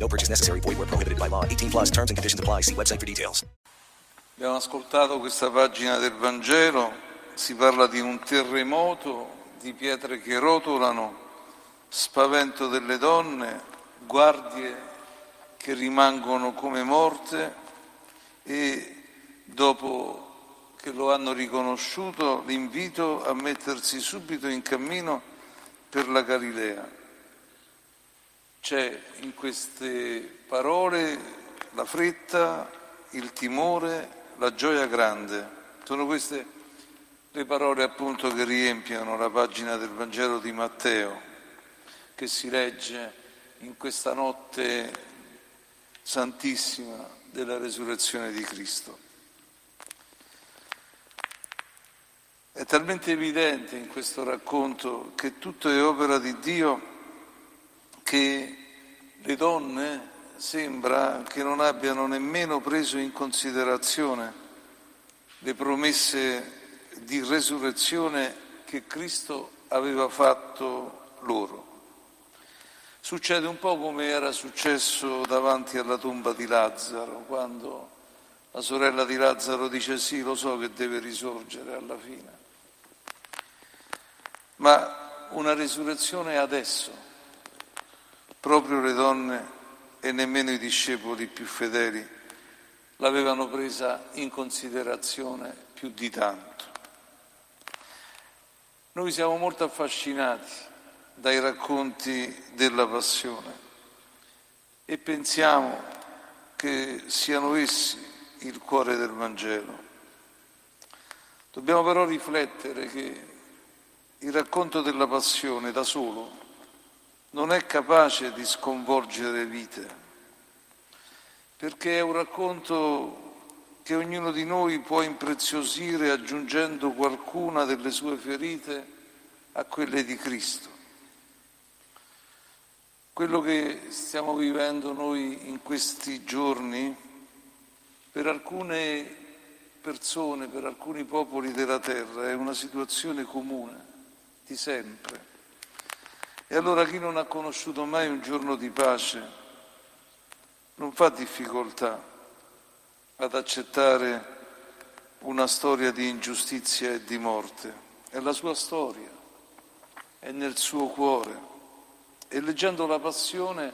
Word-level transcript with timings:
No 0.00 0.08
purchase 0.08 0.30
necessary. 0.30 0.60
Void 0.60 0.78
where 0.78 0.88
prohibited 0.88 1.18
by 1.18 1.28
law. 1.28 1.44
18 1.44 1.70
plus 1.70 1.90
terms 1.90 2.10
and 2.10 2.16
conditions 2.16 2.40
apply. 2.40 2.62
See 2.62 2.74
website 2.74 2.98
for 2.98 3.06
details. 3.06 3.44
Abbiamo 4.36 4.56
ascoltato 4.56 5.18
questa 5.18 5.50
pagina 5.50 5.98
del 5.98 6.14
Vangelo, 6.14 6.90
si 7.34 7.54
parla 7.54 7.86
di 7.86 8.00
un 8.00 8.18
terremoto, 8.20 9.28
di 9.60 9.74
pietre 9.74 10.22
che 10.22 10.38
rotolano, 10.38 11.14
spavento 11.88 12.68
delle 12.68 12.96
donne, 12.96 13.60
guardie 14.06 14.74
che 15.58 15.74
rimangono 15.74 16.54
come 16.54 16.82
morte 16.82 17.54
e 18.42 19.02
dopo 19.44 20.72
che 20.80 20.90
lo 20.92 21.12
hanno 21.12 21.34
riconosciuto 21.34 22.42
l'invito 22.46 23.22
a 23.26 23.34
mettersi 23.34 24.00
subito 24.00 24.48
in 24.48 24.62
cammino 24.62 25.20
per 25.90 26.08
la 26.08 26.22
Galilea. 26.22 26.99
C'è 28.60 29.02
in 29.20 29.34
queste 29.34 30.20
parole 30.46 31.18
la 31.72 31.84
fretta, 31.84 32.70
il 33.10 33.32
timore, 33.32 34.08
la 34.36 34.54
gioia 34.54 34.86
grande. 34.86 35.48
Sono 35.84 36.06
queste 36.06 36.58
le 37.32 37.44
parole 37.44 37.84
appunto 37.84 38.32
che 38.32 38.44
riempiono 38.44 39.16
la 39.16 39.30
pagina 39.30 39.76
del 39.76 39.90
Vangelo 39.90 40.38
di 40.38 40.52
Matteo, 40.52 41.20
che 42.14 42.26
si 42.26 42.50
legge 42.50 43.12
in 43.58 43.76
questa 43.76 44.14
notte 44.14 44.92
santissima 46.02 47.08
della 47.30 47.56
resurrezione 47.56 48.32
di 48.32 48.42
Cristo. 48.42 48.98
È 52.52 52.64
talmente 52.64 53.12
evidente 53.12 53.76
in 53.76 53.86
questo 53.86 54.24
racconto 54.24 55.12
che 55.14 55.38
tutto 55.38 55.70
è 55.70 55.82
opera 55.82 56.18
di 56.18 56.38
Dio 56.40 56.89
che 58.10 58.56
le 59.22 59.36
donne 59.36 60.08
sembra 60.34 61.22
che 61.28 61.44
non 61.44 61.60
abbiano 61.60 62.08
nemmeno 62.08 62.60
preso 62.60 62.98
in 62.98 63.12
considerazione 63.12 64.32
le 65.38 65.54
promesse 65.54 66.88
di 67.02 67.22
resurrezione 67.22 68.34
che 68.64 68.84
Cristo 68.88 69.52
aveva 69.68 70.08
fatto 70.08 71.18
loro. 71.20 71.82
Succede 72.98 73.46
un 73.46 73.60
po' 73.60 73.78
come 73.78 74.06
era 74.06 74.32
successo 74.32 75.20
davanti 75.20 75.78
alla 75.78 75.96
tomba 75.96 76.32
di 76.32 76.48
Lazzaro, 76.48 77.22
quando 77.28 77.90
la 78.50 78.60
sorella 78.60 79.04
di 79.04 79.14
Lazzaro 79.14 79.68
dice 79.68 79.98
sì, 79.98 80.20
lo 80.22 80.34
so 80.34 80.58
che 80.58 80.72
deve 80.72 80.98
risorgere 80.98 81.74
alla 81.74 81.96
fine, 81.96 82.38
ma 84.56 85.28
una 85.30 85.54
risurrezione 85.54 86.38
adesso, 86.38 87.08
proprio 88.40 88.80
le 88.80 88.94
donne 88.94 89.58
e 90.00 90.12
nemmeno 90.12 90.50
i 90.50 90.58
discepoli 90.58 91.26
più 91.26 91.44
fedeli 91.44 92.18
l'avevano 92.96 93.48
presa 93.48 94.08
in 94.12 94.30
considerazione 94.30 95.54
più 95.74 95.90
di 95.90 96.10
tanto. 96.10 96.64
Noi 98.92 99.12
siamo 99.12 99.36
molto 99.36 99.64
affascinati 99.64 100.52
dai 101.14 101.38
racconti 101.38 102.44
della 102.54 102.86
passione 102.86 103.68
e 104.84 104.98
pensiamo 104.98 105.82
che 106.56 107.04
siano 107.06 107.54
essi 107.54 107.98
il 108.40 108.58
cuore 108.58 108.96
del 108.96 109.10
Vangelo. 109.10 109.88
Dobbiamo 111.52 111.82
però 111.84 112.04
riflettere 112.04 112.86
che 112.86 113.28
il 114.18 114.32
racconto 114.32 114.82
della 114.82 115.06
passione 115.06 115.72
da 115.72 115.82
solo 115.82 116.48
non 117.30 117.52
è 117.52 117.64
capace 117.66 118.32
di 118.32 118.44
sconvolgere 118.44 119.44
vite, 119.46 119.86
perché 121.56 121.98
è 121.98 122.00
un 122.00 122.12
racconto 122.12 123.28
che 123.82 123.94
ognuno 123.94 124.32
di 124.32 124.44
noi 124.44 124.80
può 124.80 125.02
impreziosire 125.02 126.10
aggiungendo 126.10 126.92
qualcuna 126.92 127.64
delle 127.64 127.90
sue 127.90 128.16
ferite 128.16 128.98
a 129.52 129.64
quelle 129.64 130.04
di 130.04 130.16
Cristo. 130.16 130.68
Quello 133.12 133.40
che 133.40 133.86
stiamo 133.88 134.34
vivendo 134.34 134.92
noi 134.92 135.48
in 135.48 135.60
questi 135.62 136.24
giorni, 136.24 136.96
per 138.12 138.26
alcune 138.26 139.18
persone, 139.80 140.48
per 140.48 140.64
alcuni 140.64 141.04
popoli 141.04 141.52
della 141.52 141.78
terra, 141.78 142.28
è 142.28 142.34
una 142.34 142.54
situazione 142.54 143.24
comune, 143.24 143.84
di 144.46 144.56
sempre. 144.56 145.29
E 146.52 146.56
allora 146.56 146.84
chi 146.84 146.98
non 146.98 147.16
ha 147.16 147.26
conosciuto 147.26 147.84
mai 147.84 148.08
un 148.08 148.22
giorno 148.22 148.56
di 148.56 148.70
pace 148.70 149.24
non 150.74 150.90
fa 150.90 151.08
difficoltà 151.08 152.02
ad 153.14 153.34
accettare 153.36 154.38
una 155.20 155.46
storia 155.46 155.92
di 155.92 156.08
ingiustizia 156.08 156.90
e 156.90 157.04
di 157.04 157.18
morte. 157.18 157.72
È 158.10 158.18
la 158.18 158.32
sua 158.32 158.54
storia, 158.54 159.08
è 160.18 160.32
nel 160.32 160.56
suo 160.56 160.88
cuore 160.88 161.38
e 162.26 162.40
leggendo 162.40 162.84
la 162.84 162.98
passione 162.98 163.72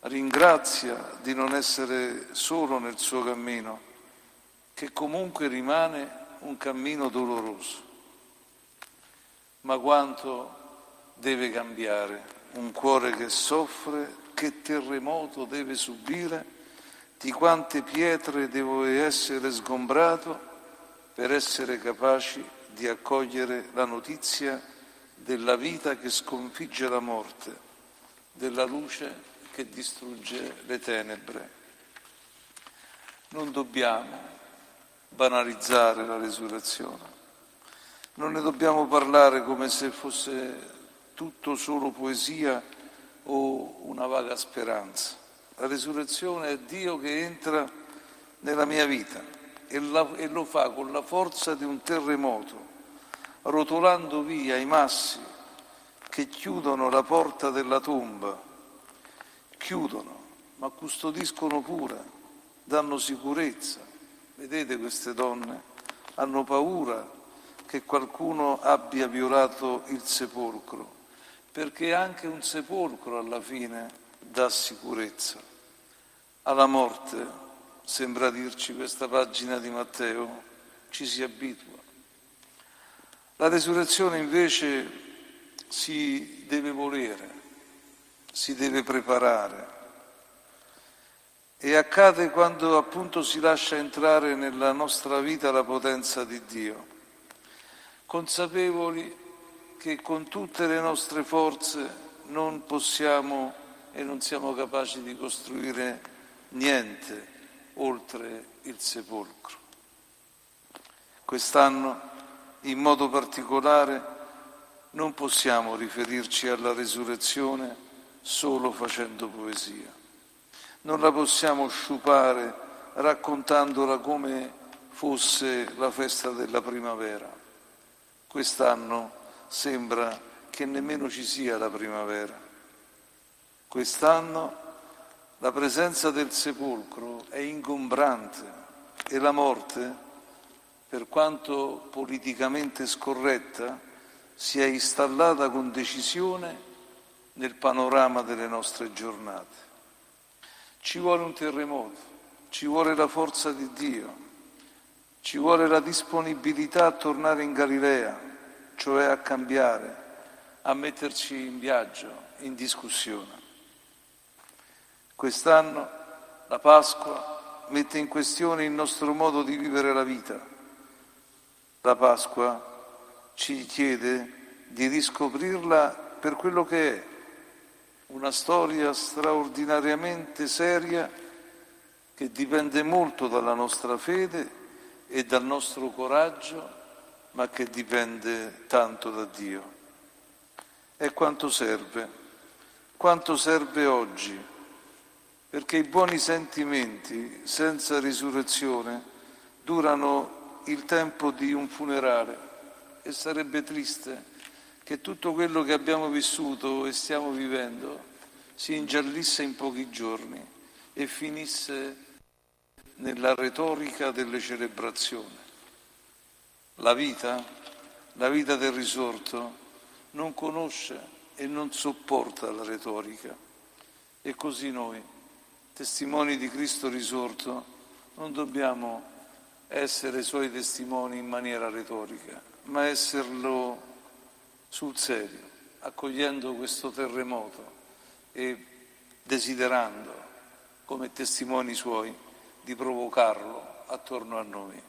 ringrazia 0.00 1.16
di 1.22 1.32
non 1.32 1.54
essere 1.54 2.34
solo 2.34 2.78
nel 2.78 2.98
suo 2.98 3.24
cammino, 3.24 3.80
che 4.74 4.92
comunque 4.92 5.48
rimane 5.48 6.26
un 6.40 6.58
cammino 6.58 7.08
doloroso. 7.08 7.82
Ma 9.62 9.78
quanto 9.78 10.59
deve 11.20 11.50
cambiare 11.50 12.38
un 12.52 12.72
cuore 12.72 13.12
che 13.12 13.28
soffre, 13.28 14.16
che 14.34 14.62
terremoto 14.62 15.44
deve 15.44 15.74
subire, 15.74 16.58
di 17.18 17.30
quante 17.30 17.82
pietre 17.82 18.48
deve 18.48 19.04
essere 19.04 19.52
sgombrato 19.52 20.48
per 21.14 21.30
essere 21.30 21.78
capaci 21.78 22.42
di 22.68 22.88
accogliere 22.88 23.68
la 23.74 23.84
notizia 23.84 24.60
della 25.14 25.56
vita 25.56 25.98
che 25.98 26.08
sconfigge 26.08 26.88
la 26.88 27.00
morte, 27.00 27.54
della 28.32 28.64
luce 28.64 29.28
che 29.52 29.68
distrugge 29.68 30.62
le 30.64 30.78
tenebre. 30.78 31.58
Non 33.30 33.52
dobbiamo 33.52 34.38
banalizzare 35.10 36.06
la 36.06 36.16
resurrezione, 36.16 37.18
non 38.14 38.32
ne 38.32 38.40
dobbiamo 38.40 38.86
parlare 38.86 39.44
come 39.44 39.68
se 39.68 39.90
fosse 39.90 40.78
tutto 41.20 41.54
solo 41.54 41.90
poesia 41.90 42.62
o 43.24 43.82
una 43.82 44.06
vaga 44.06 44.36
speranza. 44.36 45.16
La 45.56 45.66
resurrezione 45.66 46.48
è 46.48 46.58
Dio 46.60 46.98
che 46.98 47.20
entra 47.20 47.70
nella 48.38 48.64
mia 48.64 48.86
vita 48.86 49.22
e, 49.66 49.78
la, 49.80 50.16
e 50.16 50.28
lo 50.28 50.46
fa 50.46 50.70
con 50.70 50.90
la 50.90 51.02
forza 51.02 51.54
di 51.54 51.64
un 51.64 51.82
terremoto 51.82 52.68
rotolando 53.42 54.22
via 54.22 54.56
i 54.56 54.64
massi 54.64 55.20
che 56.08 56.26
chiudono 56.26 56.88
la 56.88 57.02
porta 57.02 57.50
della 57.50 57.80
tomba, 57.80 58.40
chiudono, 59.58 60.22
ma 60.56 60.70
custodiscono 60.70 61.60
pure, 61.60 62.02
danno 62.64 62.96
sicurezza. 62.96 63.80
Vedete 64.36 64.78
queste 64.78 65.12
donne? 65.12 65.64
Hanno 66.14 66.44
paura 66.44 67.06
che 67.66 67.82
qualcuno 67.82 68.58
abbia 68.62 69.06
violato 69.06 69.82
il 69.88 70.00
sepolcro, 70.02 70.99
perché 71.60 71.92
anche 71.92 72.26
un 72.26 72.42
sepolcro 72.42 73.18
alla 73.18 73.38
fine 73.38 73.90
dà 74.18 74.48
sicurezza. 74.48 75.38
Alla 76.44 76.64
morte, 76.64 77.26
sembra 77.84 78.30
dirci 78.30 78.74
questa 78.74 79.06
pagina 79.08 79.58
di 79.58 79.68
Matteo, 79.68 80.42
ci 80.88 81.04
si 81.04 81.22
abitua. 81.22 81.76
La 83.36 83.48
resurrezione 83.48 84.16
invece 84.16 84.90
si 85.68 86.46
deve 86.48 86.70
volere, 86.70 87.28
si 88.32 88.54
deve 88.54 88.82
preparare 88.82 89.68
e 91.58 91.76
accade 91.76 92.30
quando 92.30 92.78
appunto 92.78 93.22
si 93.22 93.38
lascia 93.38 93.76
entrare 93.76 94.34
nella 94.34 94.72
nostra 94.72 95.20
vita 95.20 95.50
la 95.50 95.62
potenza 95.62 96.24
di 96.24 96.42
Dio, 96.46 96.86
consapevoli 98.06 99.28
che 99.80 100.02
con 100.02 100.28
tutte 100.28 100.66
le 100.66 100.78
nostre 100.78 101.24
forze 101.24 102.08
non 102.24 102.66
possiamo 102.66 103.54
e 103.92 104.02
non 104.02 104.20
siamo 104.20 104.52
capaci 104.52 105.02
di 105.02 105.16
costruire 105.16 106.02
niente 106.48 107.26
oltre 107.74 108.44
il 108.64 108.78
sepolcro. 108.78 109.56
Quest'anno, 111.24 111.98
in 112.62 112.78
modo 112.78 113.08
particolare, 113.08 114.02
non 114.90 115.14
possiamo 115.14 115.76
riferirci 115.76 116.48
alla 116.48 116.74
resurrezione 116.74 117.74
solo 118.20 118.72
facendo 118.72 119.28
poesia. 119.28 119.90
Non 120.82 121.00
la 121.00 121.10
possiamo 121.10 121.68
sciupare 121.68 122.54
raccontandola 122.92 123.96
come 123.96 124.52
fosse 124.90 125.72
la 125.78 125.90
festa 125.90 126.28
della 126.32 126.60
primavera. 126.60 127.34
Quest'anno 128.26 129.19
sembra 129.50 130.16
che 130.48 130.64
nemmeno 130.64 131.10
ci 131.10 131.24
sia 131.24 131.58
la 131.58 131.68
primavera. 131.68 132.38
Quest'anno 133.66 134.56
la 135.38 135.50
presenza 135.50 136.10
del 136.12 136.30
sepolcro 136.30 137.24
è 137.30 137.38
ingombrante 137.38 138.44
e 139.08 139.18
la 139.18 139.32
morte, 139.32 139.92
per 140.88 141.08
quanto 141.08 141.88
politicamente 141.90 142.86
scorretta, 142.86 143.78
si 144.34 144.60
è 144.60 144.66
installata 144.66 145.50
con 145.50 145.72
decisione 145.72 146.68
nel 147.34 147.56
panorama 147.56 148.22
delle 148.22 148.46
nostre 148.46 148.92
giornate. 148.92 149.68
Ci 150.80 151.00
vuole 151.00 151.24
un 151.24 151.32
terremoto, 151.32 151.98
ci 152.50 152.66
vuole 152.66 152.94
la 152.94 153.08
forza 153.08 153.50
di 153.50 153.68
Dio, 153.72 154.14
ci 155.22 155.38
vuole 155.38 155.66
la 155.66 155.80
disponibilità 155.80 156.86
a 156.86 156.92
tornare 156.92 157.42
in 157.42 157.52
Galilea, 157.52 158.29
cioè 158.80 159.04
a 159.04 159.18
cambiare, 159.18 159.94
a 160.62 160.72
metterci 160.72 161.34
in 161.34 161.58
viaggio, 161.58 162.10
in 162.38 162.54
discussione. 162.54 163.38
Quest'anno 165.14 165.86
la 166.46 166.58
Pasqua 166.58 167.66
mette 167.68 167.98
in 167.98 168.08
questione 168.08 168.64
il 168.64 168.70
nostro 168.70 169.12
modo 169.12 169.42
di 169.42 169.58
vivere 169.58 169.92
la 169.92 170.02
vita. 170.02 170.40
La 171.82 171.94
Pasqua 171.94 173.32
ci 173.34 173.66
chiede 173.66 174.64
di 174.68 174.86
riscoprirla 174.86 176.16
per 176.18 176.36
quello 176.36 176.64
che 176.64 176.94
è, 176.94 177.04
una 178.06 178.30
storia 178.30 178.94
straordinariamente 178.94 180.48
seria 180.48 181.10
che 182.14 182.32
dipende 182.32 182.82
molto 182.82 183.28
dalla 183.28 183.52
nostra 183.52 183.98
fede 183.98 184.50
e 185.06 185.26
dal 185.26 185.44
nostro 185.44 185.90
coraggio, 185.90 186.78
ma 187.32 187.48
che 187.48 187.64
dipende 187.64 188.66
tanto 188.66 189.10
da 189.10 189.24
Dio. 189.24 189.78
E 190.96 191.12
quanto 191.12 191.48
serve? 191.48 192.08
Quanto 192.96 193.36
serve 193.36 193.86
oggi? 193.86 194.38
Perché 195.48 195.78
i 195.78 195.84
buoni 195.84 196.18
sentimenti 196.18 197.40
senza 197.44 197.98
risurrezione 197.98 199.02
durano 199.62 200.62
il 200.66 200.84
tempo 200.84 201.30
di 201.30 201.52
un 201.52 201.68
funerale 201.68 202.48
e 203.02 203.12
sarebbe 203.12 203.62
triste 203.62 204.24
che 204.84 205.00
tutto 205.00 205.32
quello 205.32 205.62
che 205.62 205.72
abbiamo 205.72 206.08
vissuto 206.08 206.86
e 206.86 206.92
stiamo 206.92 207.30
vivendo 207.30 208.08
si 208.54 208.76
ingiallisse 208.76 209.42
in 209.42 209.54
pochi 209.54 209.88
giorni 209.88 210.44
e 210.92 211.06
finisse 211.06 211.96
nella 212.96 213.34
retorica 213.34 214.10
delle 214.10 214.38
celebrazioni. 214.38 215.38
La 216.80 216.94
vita, 216.94 217.44
la 218.14 218.30
vita 218.30 218.56
del 218.56 218.72
risorto, 218.72 219.52
non 220.12 220.32
conosce 220.32 220.98
e 221.34 221.46
non 221.46 221.72
sopporta 221.72 222.50
la 222.50 222.64
retorica. 222.64 223.36
E 224.22 224.34
così 224.34 224.70
noi, 224.70 225.02
testimoni 225.74 226.38
di 226.38 226.48
Cristo 226.48 226.88
risorto, 226.88 227.64
non 228.14 228.32
dobbiamo 228.32 229.02
essere 229.68 230.22
suoi 230.22 230.50
testimoni 230.50 231.18
in 231.18 231.28
maniera 231.28 231.68
retorica, 231.68 232.40
ma 232.64 232.86
esserlo 232.86 233.80
sul 234.70 234.96
serio, 234.96 235.48
accogliendo 235.80 236.54
questo 236.54 236.90
terremoto 236.90 237.72
e 238.32 238.66
desiderando 239.22 240.14
come 240.86 241.12
testimoni 241.12 241.74
suoi 241.74 242.14
di 242.62 242.74
provocarlo 242.74 243.84
attorno 243.86 244.38
a 244.38 244.42
noi. 244.42 244.88